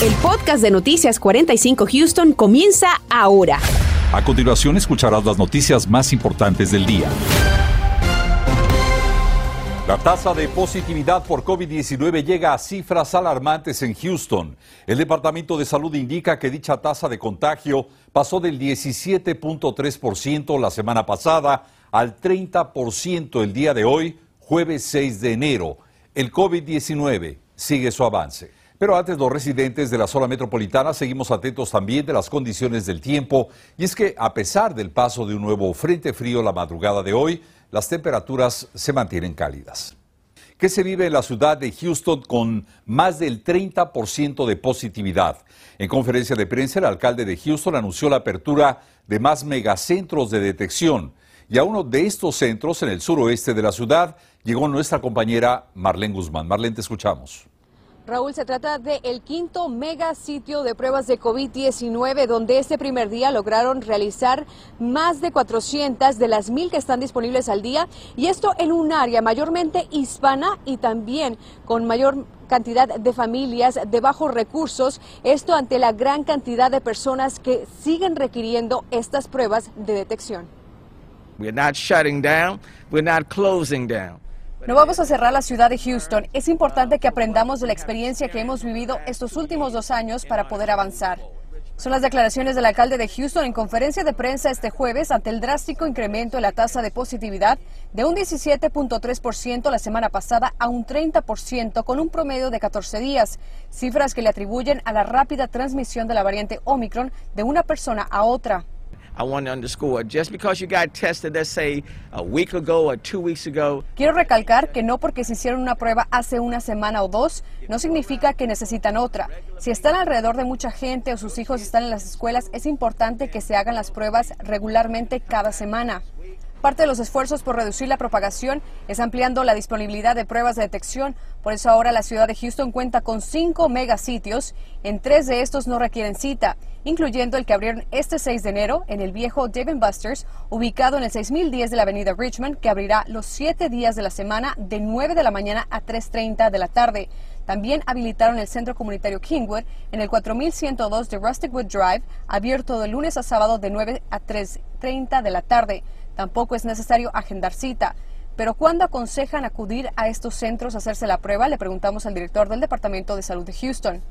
[0.00, 3.58] El podcast de Noticias 45 Houston comienza ahora.
[4.12, 7.08] A continuación escucharás las noticias más importantes del día.
[9.88, 14.56] La tasa de positividad por COVID-19 llega a cifras alarmantes en Houston.
[14.86, 21.06] El Departamento de Salud indica que dicha tasa de contagio pasó del 17.3% la semana
[21.06, 25.78] pasada al 30% el día de hoy, jueves 6 de enero.
[26.14, 28.57] El COVID-19 sigue su avance.
[28.78, 33.00] Pero antes los residentes de la zona metropolitana seguimos atentos también de las condiciones del
[33.00, 37.02] tiempo y es que a pesar del paso de un nuevo frente frío la madrugada
[37.02, 37.42] de hoy,
[37.72, 39.96] las temperaturas se mantienen cálidas.
[40.56, 45.38] ¿Qué se vive en la ciudad de Houston con más del 30% de positividad?
[45.76, 50.40] En conferencia de prensa, el alcalde de Houston anunció la apertura de más megacentros de
[50.40, 51.12] detección.
[51.48, 55.66] Y a uno de estos centros, en el suroeste de la ciudad, llegó nuestra compañera
[55.74, 56.46] Marlene Guzmán.
[56.48, 57.46] Marlene, te escuchamos.
[58.08, 63.10] Raúl, se trata del el quinto mega sitio de pruebas de COVID-19, donde este primer
[63.10, 64.46] día lograron realizar
[64.78, 68.94] más de 400 de las mil que están disponibles al día, y esto en un
[68.94, 75.78] área mayormente hispana y también con mayor cantidad de familias de bajos recursos, esto ante
[75.78, 80.46] la gran cantidad de personas que siguen requiriendo estas pruebas de detección.
[81.38, 82.58] We're not shutting down,
[82.90, 84.27] we're not closing down.
[84.68, 86.26] No vamos a cerrar la ciudad de Houston.
[86.34, 90.46] Es importante que aprendamos de la experiencia que hemos vivido estos últimos dos años para
[90.46, 91.18] poder avanzar.
[91.76, 95.40] Son las declaraciones del alcalde de Houston en conferencia de prensa este jueves ante el
[95.40, 97.58] drástico incremento en la tasa de positividad
[97.94, 103.38] de un 17.3% la semana pasada a un 30% con un promedio de 14 días,
[103.70, 108.06] cifras que le atribuyen a la rápida transmisión de la variante Omicron de una persona
[108.10, 108.66] a otra.
[109.18, 112.96] I want to underscore just because you got tested, let's say a week ago or
[112.96, 113.82] two weeks ago.
[113.96, 117.80] Quiero recalcar que no porque se hicieron una prueba hace una semana o dos, no
[117.80, 119.28] significa que necesitan otra.
[119.58, 123.28] Si están alrededor de mucha gente o sus hijos están en las escuelas, es importante
[123.28, 126.02] que se hagan las pruebas regularmente cada semana.
[126.60, 130.62] Parte de los esfuerzos por reducir la propagación es ampliando la disponibilidad de pruebas de
[130.62, 131.14] detección.
[131.40, 134.56] Por eso ahora la ciudad de Houston cuenta con cinco megasitios.
[134.82, 138.82] En tres de estos no requieren cita, incluyendo el que abrieron este 6 de enero
[138.88, 143.04] en el viejo Dave Busters, ubicado en el 6010 de la avenida Richmond, que abrirá
[143.06, 146.66] los siete días de la semana de 9 de la mañana a 3.30 de la
[146.66, 147.08] tarde.
[147.46, 149.62] También habilitaron el centro comunitario Kingwood
[149.92, 154.20] en el 4102 de Rustic Wood Drive, abierto de lunes a sábado de 9 a
[154.20, 155.82] 3.30 de la tarde.
[156.18, 157.94] Tampoco es necesario agendar cita.
[158.34, 161.46] Pero ¿cuándo aconsejan acudir a estos centros a hacerse la prueba?
[161.46, 164.02] Le preguntamos al director del Departamento de Salud de Houston.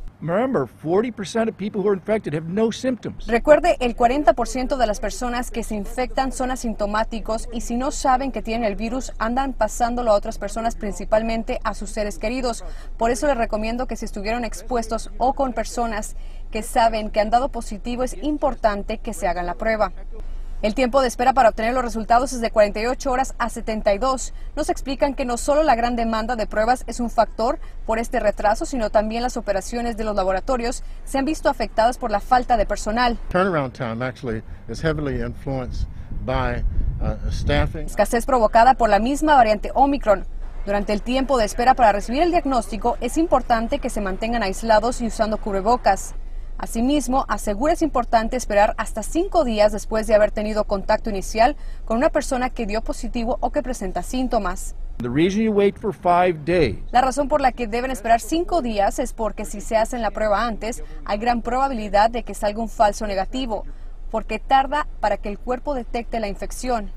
[3.27, 8.31] Recuerde, el 40% de las personas que se infectan son asintomáticos y si no saben
[8.31, 12.63] que tienen el virus, andan pasándolo a otras personas, principalmente a sus seres queridos.
[12.95, 16.15] Por eso les recomiendo que si estuvieron expuestos o con personas
[16.51, 19.91] que saben que han dado positivo, es importante que se hagan la prueba.
[20.63, 24.33] El tiempo de espera para obtener los resultados es de 48 horas a 72.
[24.55, 28.19] Nos explican que no solo la gran demanda de pruebas es un factor por este
[28.19, 32.57] retraso, sino también las operaciones de los laboratorios se han visto afectadas por la falta
[32.57, 33.19] de personal.
[36.99, 40.25] Uh, Escasez provocada por la misma variante Omicron.
[40.65, 45.01] Durante el tiempo de espera para recibir el diagnóstico es importante que se mantengan aislados
[45.01, 46.15] y usando cubrebocas.
[46.57, 51.97] Asimismo, asegura es importante esperar hasta cinco días después de haber tenido contacto inicial con
[51.97, 54.75] una persona que dio positivo o que presenta síntomas.
[56.89, 60.09] La razón por la que deben esperar cinco días es porque si se hacen la
[60.09, 63.63] prueba antes, hay gran probabilidad de que salga un falso negativo,
[64.09, 66.91] porque tarda para que el cuerpo detecte la infección.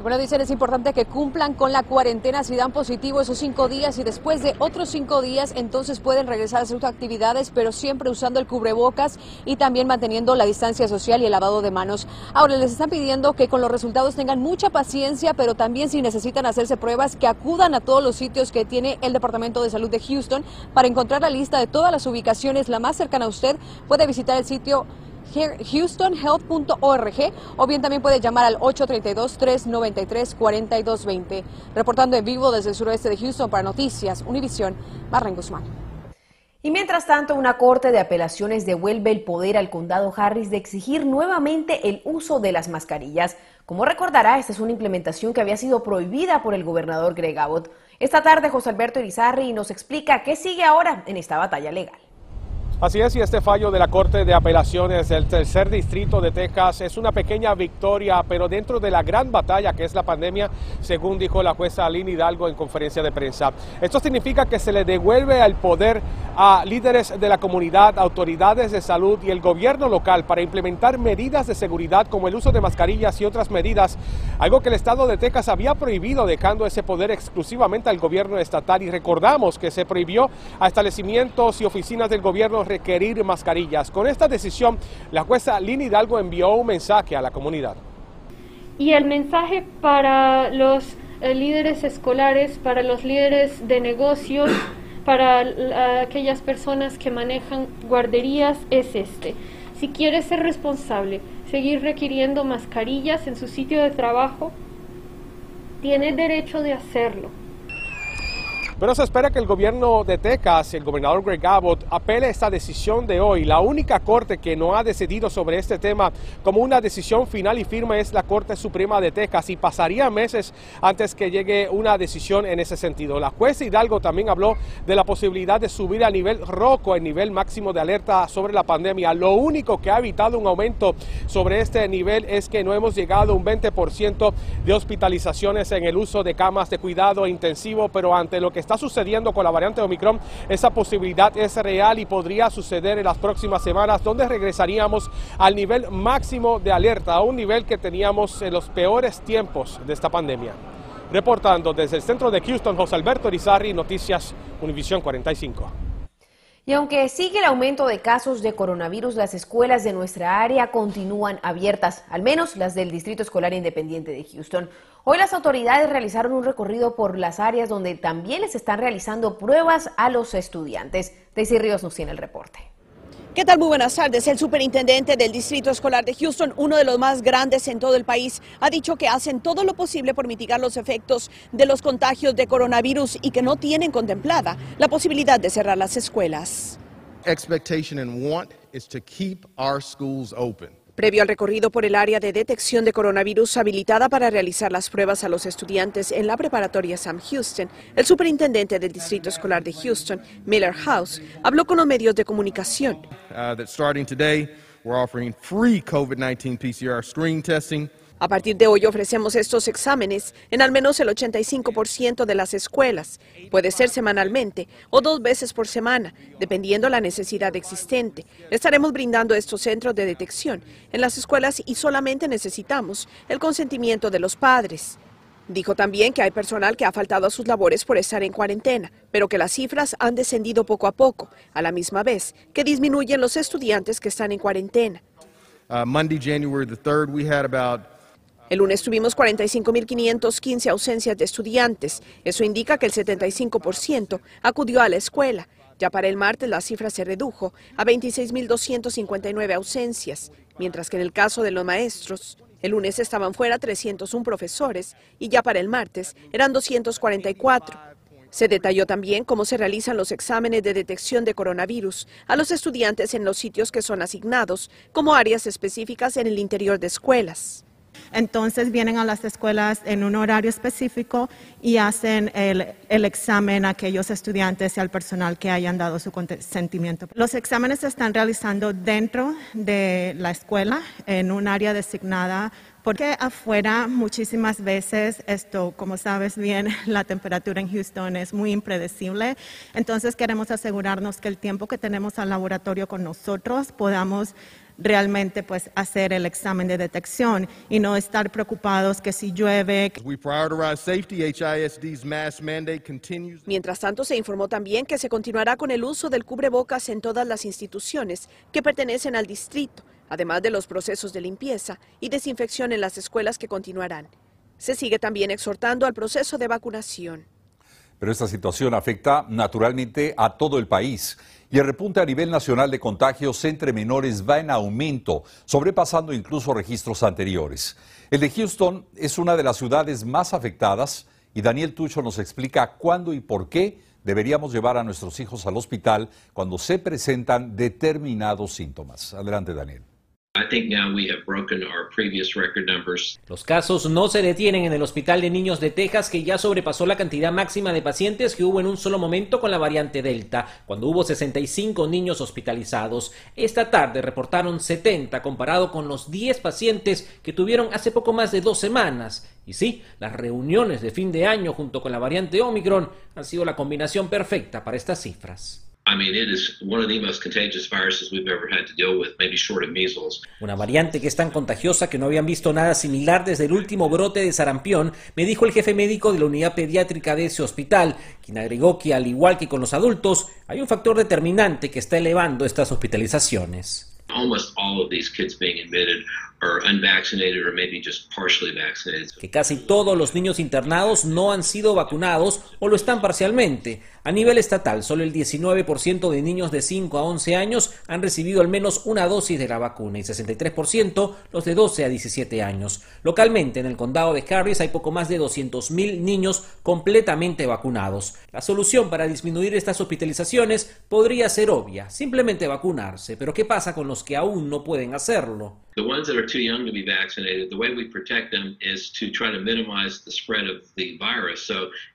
[0.00, 3.98] Bueno, dicen es importante que cumplan con la cuarentena si dan positivo esos cinco días
[3.98, 8.38] y después de otros cinco días entonces pueden regresar a sus actividades, pero siempre usando
[8.38, 12.06] el cubrebocas y también manteniendo la distancia social y el lavado de manos.
[12.32, 16.46] Ahora les están pidiendo que con los resultados tengan mucha paciencia, pero también si necesitan
[16.46, 19.98] hacerse pruebas, que acudan a todos los sitios que tiene el Departamento de Salud de
[19.98, 20.44] Houston
[20.74, 22.68] para encontrar la lista de todas las ubicaciones.
[22.68, 23.56] La más cercana a usted
[23.88, 24.86] puede visitar el sitio
[25.32, 31.42] houstonhealth.org o bien también puede llamar al 832-393-4220.
[31.74, 34.76] Reportando en vivo desde el suroeste de Houston para Noticias, Univisión,
[35.10, 35.88] Barren Guzmán.
[36.60, 41.06] Y mientras tanto, una corte de apelaciones devuelve el poder al condado Harris de exigir
[41.06, 43.36] nuevamente el uso de las mascarillas.
[43.64, 47.70] Como recordará, esta es una implementación que había sido prohibida por el gobernador Greg Abbott.
[48.00, 52.07] Esta tarde, José Alberto Irizarri nos explica qué sigue ahora en esta batalla legal.
[52.80, 56.80] Así es, y este fallo de la Corte de Apelaciones del Tercer Distrito de Texas
[56.80, 60.48] es una pequeña victoria, pero dentro de la gran batalla que es la pandemia,
[60.80, 63.52] según dijo la jueza Aline Hidalgo en conferencia de prensa.
[63.80, 66.00] Esto significa que se le devuelve el poder
[66.36, 71.48] a líderes de la comunidad, autoridades de salud y el gobierno local para implementar medidas
[71.48, 73.98] de seguridad como el uso de mascarillas y otras medidas,
[74.38, 78.84] algo que el Estado de Texas había prohibido, dejando ese poder exclusivamente al gobierno estatal.
[78.84, 83.90] Y recordamos que se prohibió a establecimientos y oficinas del gobierno requerir mascarillas.
[83.90, 84.78] Con esta decisión,
[85.10, 87.76] la jueza Lini Hidalgo envió un mensaje a la comunidad.
[88.78, 94.50] Y el mensaje para los eh, líderes escolares, para los líderes de negocios,
[95.04, 99.34] para aquellas personas que manejan guarderías es este.
[99.78, 104.52] Si quiere ser responsable, seguir requiriendo mascarillas en su sitio de trabajo,
[105.80, 107.30] tiene derecho de hacerlo.
[108.80, 113.08] Pero se espera que el gobierno de Texas, el gobernador Greg Abbott, apele esta decisión
[113.08, 113.44] de hoy.
[113.44, 116.12] La única corte que no ha decidido sobre este tema
[116.44, 120.54] como una decisión final y firme es la Corte Suprema de Texas y pasaría meses
[120.80, 123.18] antes que llegue una decisión en ese sentido.
[123.18, 127.32] La jueza Hidalgo también habló de la posibilidad de subir a nivel rojo, el nivel
[127.32, 129.12] máximo de alerta sobre la pandemia.
[129.12, 130.94] Lo único que ha evitado un aumento
[131.26, 134.32] sobre este nivel es que no hemos llegado a un 20%
[134.64, 138.76] de hospitalizaciones en el uso de camas de cuidado intensivo, pero ante lo que está
[138.76, 143.62] sucediendo con la variante Omicron, esa posibilidad es real y podría suceder en las próximas
[143.62, 148.68] semanas, donde regresaríamos al nivel máximo de alerta, a un nivel que teníamos en los
[148.68, 150.52] peores tiempos de esta pandemia.
[151.10, 155.72] Reportando desde el centro de Houston, José Alberto Rizarri, Noticias Univisión 45.
[156.66, 161.40] Y aunque sigue el aumento de casos de coronavirus, las escuelas de nuestra área continúan
[161.42, 164.68] abiertas, al menos las del Distrito Escolar Independiente de Houston.
[165.10, 169.88] Hoy las autoridades realizaron un recorrido por las áreas donde también les están realizando pruebas
[169.96, 171.14] a los estudiantes.
[171.34, 172.58] Daisy Ríos nos tiene el reporte.
[173.34, 173.58] ¿Qué tal?
[173.58, 174.28] Muy buenas tardes.
[174.28, 178.04] El superintendente del Distrito Escolar de Houston, uno de los más grandes en todo el
[178.04, 182.36] país, ha dicho que hacen todo lo posible por mitigar los efectos de los contagios
[182.36, 186.78] de coronavirus y que no tienen contemplada la posibilidad de cerrar las escuelas.
[187.24, 190.68] Expectation and want is to keep our schools open.
[190.98, 195.22] Previo al recorrido por el área de detección de coronavirus habilitada para realizar las pruebas
[195.22, 200.20] a los estudiantes en la preparatoria Sam Houston, el superintendente del Distrito Escolar de Houston,
[200.44, 202.96] Miller House, habló con los medios de comunicación.
[203.30, 204.48] Uh, starting today,
[204.82, 210.62] we're offering free COVID-19 PCR screen testing a partir de hoy ofrecemos estos exámenes en
[210.62, 213.20] al menos el 85% de las escuelas.
[213.50, 218.26] Puede ser semanalmente o dos veces por semana, dependiendo la necesidad existente.
[218.50, 220.62] estaremos brindando estos centros de detección
[220.92, 224.98] en las escuelas y solamente necesitamos el consentimiento de los padres.
[225.48, 228.92] Dijo también que hay personal que ha faltado a sus labores por estar en cuarentena,
[229.10, 233.20] pero que las cifras han descendido poco a poco, a la misma vez que disminuyen
[233.20, 235.02] los estudiantes que están en cuarentena.
[235.70, 237.97] Uh, Monday, January the 3rd, we had about
[238.50, 242.02] el lunes tuvimos 45.515 ausencias de estudiantes.
[242.24, 245.48] Eso indica que el 75% acudió a la escuela.
[245.78, 251.12] Ya para el martes la cifra se redujo a 26.259 ausencias, mientras que en el
[251.12, 256.16] caso de los maestros, el lunes estaban fuera 301 profesores y ya para el martes
[256.32, 257.78] eran 244.
[258.30, 263.14] Se detalló también cómo se realizan los exámenes de detección de coronavirus a los estudiantes
[263.14, 267.64] en los sitios que son asignados como áreas específicas en el interior de escuelas.
[268.12, 271.28] Entonces vienen a las escuelas en un horario específico
[271.60, 277.08] y hacen el, examen a aquellos estudiantes y al personal que hayan dado su consentimiento.
[277.14, 282.52] Los exámenes se están realizando dentro de la escuela en un área designada
[282.82, 289.36] porque afuera muchísimas veces esto, como sabes bien, la temperatura en Houston es muy impredecible.
[289.74, 294.34] Entonces queremos asegurarnos que el tiempo que tenemos al laboratorio con nosotros podamos
[294.78, 299.92] realmente pues hacer el examen de detección y no estar preocupados que si llueve.
[303.46, 307.26] Mientras tanto, se informó también que se continuará con el uso del cubrebocas en todas
[307.26, 312.80] las instituciones que pertenecen al distrito, además de los procesos de limpieza y desinfección en
[312.80, 314.08] las escuelas que continuarán.
[314.56, 317.26] Se sigue también exhortando al proceso de vacunación.
[317.98, 321.18] Pero esta situación afecta naturalmente a todo el país
[321.50, 326.52] y el repunte a nivel nacional de contagios entre menores va en aumento, sobrepasando incluso
[326.52, 327.76] registros anteriores.
[328.10, 332.74] El de Houston es una de las ciudades más afectadas y Daniel Tucho nos explica
[332.74, 338.52] cuándo y por qué deberíamos llevar a nuestros hijos al hospital cuando se presentan determinados
[338.52, 339.14] síntomas.
[339.14, 339.87] Adelante, Daniel.
[343.28, 346.86] Los casos no se detienen en el Hospital de Niños de Texas, que ya sobrepasó
[346.86, 350.46] la cantidad máxima de pacientes que hubo en un solo momento con la variante Delta,
[350.66, 353.12] cuando hubo 65 niños hospitalizados.
[353.36, 358.40] Esta tarde reportaron 70 comparado con los 10 pacientes que tuvieron hace poco más de
[358.40, 359.28] dos semanas.
[359.46, 363.44] Y sí, las reuniones de fin de año junto con la variante Omicron han sido
[363.44, 365.67] la combinación perfecta para estas cifras.
[370.40, 373.88] Una variante que es tan contagiosa que no habían visto nada similar desde el último
[373.88, 377.96] brote de sarampión, me dijo el jefe médico de la unidad pediátrica de ese hospital,
[378.24, 381.98] quien agregó que al igual que con los adultos, hay un factor determinante que está
[381.98, 383.98] elevando estas hospitalizaciones.
[389.18, 393.82] Que casi todos los niños internados no han sido vacunados o lo están parcialmente.
[394.04, 398.40] A nivel estatal, solo el 19% de niños de 5 a 11 años han recibido
[398.40, 402.82] al menos una dosis de la vacuna y 63% los de 12 a 17 años.
[403.02, 408.14] Localmente, en el condado de Harris hay poco más de 200.000 niños completamente vacunados.
[408.32, 413.16] La solución para disminuir estas hospitalizaciones podría ser obvia, simplemente vacunarse.
[413.16, 415.56] Pero ¿qué pasa con los que aún no pueden hacerlo?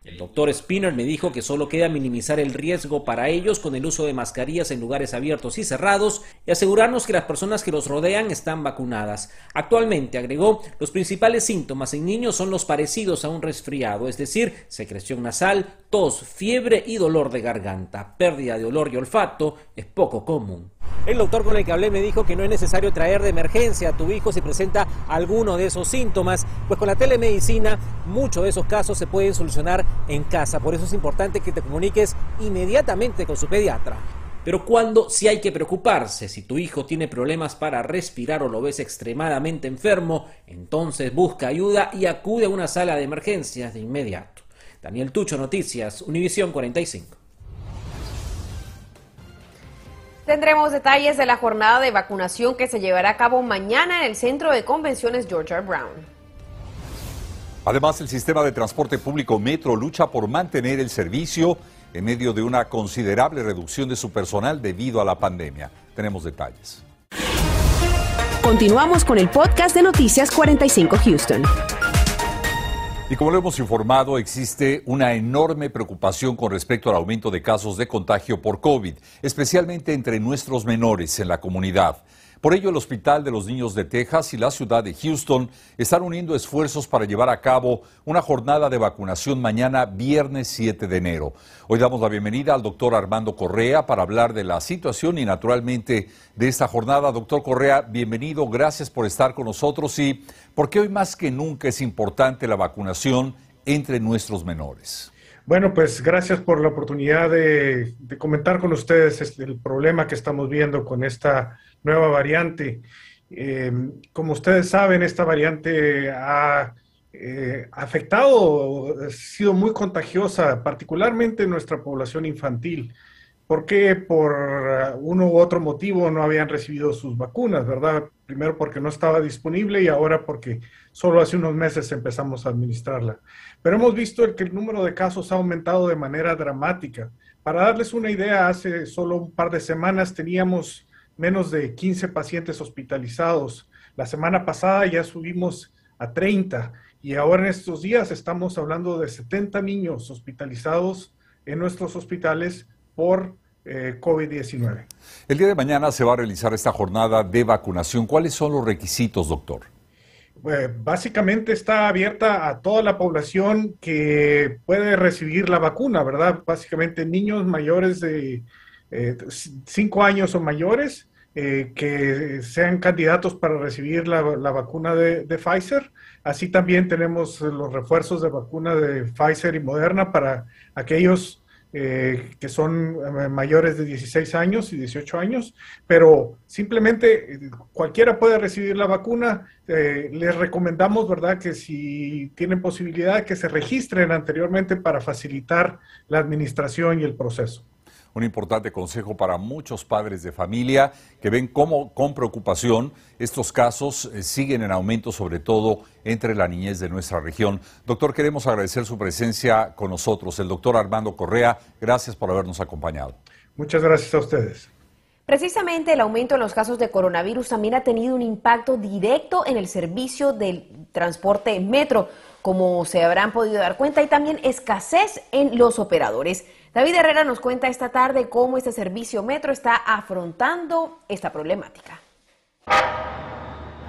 [0.05, 3.85] El doctor Spinner me dijo que solo queda minimizar el riesgo para ellos con el
[3.85, 7.87] uso de mascarillas en lugares abiertos y cerrados y asegurarnos que las personas que los
[7.87, 9.33] rodean están vacunadas.
[9.53, 14.53] Actualmente, agregó, los principales síntomas en niños son los parecidos a un resfriado, es decir,
[14.67, 18.15] secreción nasal, tos, fiebre y dolor de garganta.
[18.17, 20.71] Pérdida de olor y olfato es poco común.
[21.05, 23.89] El doctor con el que hablé me dijo que no es necesario traer de emergencia
[23.89, 28.49] a tu hijo si presenta alguno de esos síntomas, pues con la telemedicina muchos de
[28.49, 30.61] esos casos se pueden solucionar en casa.
[30.61, 33.97] Por eso es importante que te comuniques inmediatamente con su pediatra.
[34.45, 38.61] Pero cuando sí hay que preocuparse, si tu hijo tiene problemas para respirar o lo
[38.61, 44.43] ves extremadamente enfermo, entonces busca ayuda y acude a una sala de emergencias de inmediato.
[44.81, 47.22] Daniel Tucho, Noticias, Univisión 45.
[50.25, 54.15] Tendremos detalles de la jornada de vacunación que se llevará a cabo mañana en el
[54.15, 55.63] Centro de Convenciones George R.
[55.63, 56.13] Brown.
[57.65, 61.57] Además, el sistema de transporte público Metro lucha por mantener el servicio
[61.93, 65.69] en medio de una considerable reducción de su personal debido a la pandemia.
[65.93, 66.83] Tenemos detalles.
[68.41, 71.43] Continuamos con el podcast de Noticias 45 Houston.
[73.09, 77.75] Y como lo hemos informado, existe una enorme preocupación con respecto al aumento de casos
[77.77, 81.97] de contagio por COVID, especialmente entre nuestros menores en la comunidad.
[82.43, 86.01] Por ello, el Hospital de los Niños de Texas y la ciudad de Houston están
[86.01, 91.33] uniendo esfuerzos para llevar a cabo una jornada de vacunación mañana, viernes 7 de enero.
[91.69, 96.09] Hoy damos la bienvenida al doctor Armando Correa para hablar de la situación y naturalmente
[96.35, 97.13] de esta jornada.
[97.13, 101.79] Doctor Correa, bienvenido, gracias por estar con nosotros y porque hoy más que nunca es
[101.79, 103.35] importante la vacunación
[103.65, 105.13] entre nuestros menores.
[105.45, 110.15] Bueno, pues gracias por la oportunidad de, de comentar con ustedes este, el problema que
[110.15, 112.81] estamos viendo con esta nueva variante.
[113.29, 113.71] Eh,
[114.11, 116.75] como ustedes saben, esta variante ha
[117.11, 122.93] eh, afectado, ha sido muy contagiosa, particularmente en nuestra población infantil.
[123.47, 123.95] ¿Por qué?
[123.95, 124.33] Por
[124.99, 128.05] uno u otro motivo no habían recibido sus vacunas, ¿verdad?
[128.25, 130.61] Primero porque no estaba disponible y ahora porque
[130.91, 133.19] solo hace unos meses empezamos a administrarla.
[133.61, 137.11] Pero hemos visto que el número de casos ha aumentado de manera dramática.
[137.43, 140.87] Para darles una idea, hace solo un par de semanas teníamos
[141.17, 143.69] menos de 15 pacientes hospitalizados.
[143.95, 149.07] La semana pasada ya subimos a 30 y ahora en estos días estamos hablando de
[149.07, 151.13] 70 niños hospitalizados
[151.45, 154.85] en nuestros hospitales por eh, COVID-19.
[155.27, 158.07] El día de mañana se va a realizar esta jornada de vacunación.
[158.07, 159.61] ¿Cuáles son los requisitos, doctor?
[160.45, 166.43] Eh, básicamente está abierta a toda la población que puede recibir la vacuna, ¿verdad?
[166.45, 168.43] Básicamente niños mayores de
[168.95, 169.17] eh,
[169.65, 175.91] cinco años o mayores eh, que sean candidatos para recibir la, vacuna de, Pfizer.
[176.23, 180.45] Así también tenemos los refuerzos de vacuna de Pfizer y Moderna para
[180.75, 181.43] aquellos
[181.75, 182.99] eh, que son
[183.33, 185.55] mayores de 16 años y 18 años,
[185.87, 189.47] pero simplemente cualquiera puede recibir la vacuna.
[189.65, 196.99] les recomendamos, ¿verdad?, que si tienen posibilidad, que se registren anteriormente para facilitar la administración
[196.99, 197.65] y el proceso
[198.13, 200.91] un importante consejo para muchos padres de familia
[201.21, 206.47] que ven cómo con preocupación estos casos eh, siguen en aumento, sobre todo entre la
[206.47, 207.59] niñez de nuestra región.
[207.85, 210.37] Doctor, queremos agradecer su presencia con nosotros.
[210.39, 213.15] El doctor Armando Correa, gracias por habernos acompañado.
[213.55, 214.69] Muchas gracias a ustedes.
[215.25, 219.55] Precisamente el aumento en los casos de coronavirus también ha tenido un impacto directo en
[219.55, 222.09] el servicio del transporte metro,
[222.41, 226.45] como se habrán podido dar cuenta, y también escasez en los operadores.
[226.73, 231.99] David Herrera nos cuenta esta tarde cómo este servicio metro está afrontando esta problemática.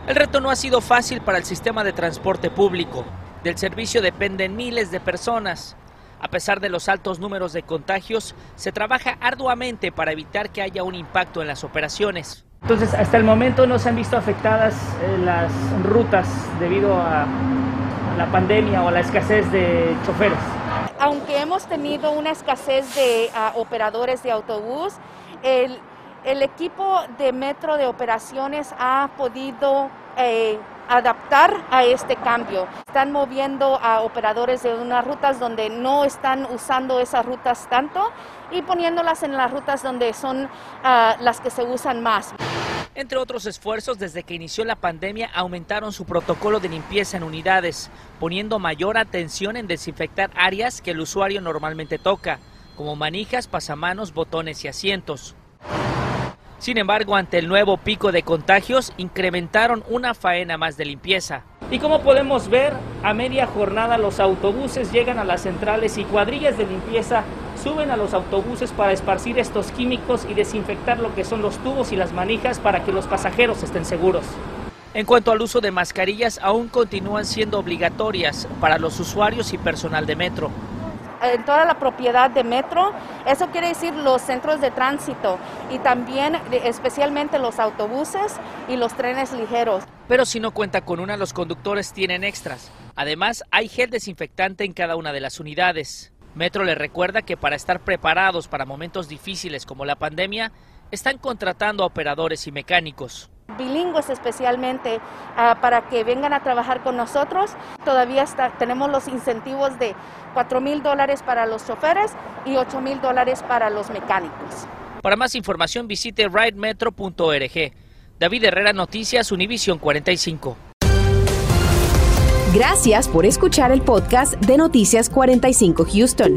[0.06, 3.06] El reto no ha sido fácil para el sistema de transporte público.
[3.42, 5.76] Del servicio dependen miles de personas.
[6.20, 10.82] A pesar de los altos números de contagios, se trabaja arduamente para evitar que haya
[10.82, 12.44] un impacto en las operaciones.
[12.60, 15.52] Entonces, hasta el momento no se han visto afectadas eh, las
[15.84, 16.28] rutas
[16.60, 17.26] debido a,
[18.18, 20.38] la pandemia o a la escasez de choferes.
[21.54, 24.92] Hemos tenido una escasez de ah, operadores de autobús,
[25.44, 25.78] el,
[26.24, 30.58] el, equipo de metro de operaciones ha podido eh,
[30.88, 32.66] adaptar a este cambio.
[32.88, 38.10] Están moviendo a operadores de unas rutas donde no están usando esas rutas tanto
[38.50, 40.48] y poniéndolas en las rutas donde son uh,
[41.20, 42.34] las que se usan más.
[42.96, 47.90] Entre otros esfuerzos, desde que inició la pandemia aumentaron su protocolo de limpieza en unidades,
[48.20, 52.38] poniendo mayor atención en desinfectar áreas que el usuario normalmente toca,
[52.76, 55.34] como manijas, pasamanos, botones y asientos.
[56.60, 61.42] Sin embargo, ante el nuevo pico de contagios, incrementaron una faena más de limpieza.
[61.70, 66.58] Y como podemos ver, a media jornada los autobuses llegan a las centrales y cuadrillas
[66.58, 67.24] de limpieza
[67.62, 71.92] suben a los autobuses para esparcir estos químicos y desinfectar lo que son los tubos
[71.92, 74.24] y las manijas para que los pasajeros estén seguros.
[74.92, 80.06] En cuanto al uso de mascarillas, aún continúan siendo obligatorias para los usuarios y personal
[80.06, 80.50] de metro
[81.32, 82.92] en toda la propiedad de metro.
[83.26, 85.38] Eso quiere decir los centros de tránsito
[85.70, 88.34] y también especialmente los autobuses
[88.68, 89.84] y los trenes ligeros.
[90.08, 92.70] Pero si no cuenta con una, los conductores tienen extras.
[92.96, 96.12] Además, hay gel desinfectante en cada una de las unidades.
[96.34, 100.52] Metro le recuerda que para estar preparados para momentos difíciles como la pandemia,
[100.90, 106.96] están contratando a operadores y mecánicos bilingües especialmente uh, para que vengan a trabajar con
[106.96, 107.50] nosotros.
[107.84, 109.94] Todavía está, tenemos los incentivos de
[110.34, 112.12] 4 mil dólares para los choferes
[112.44, 114.66] y 8 mil dólares para los mecánicos.
[115.02, 117.72] Para más información visite ridemetro.org.
[118.18, 120.56] David Herrera, Noticias, Univisión 45.
[122.54, 126.36] Gracias por escuchar el podcast de Noticias 45 Houston.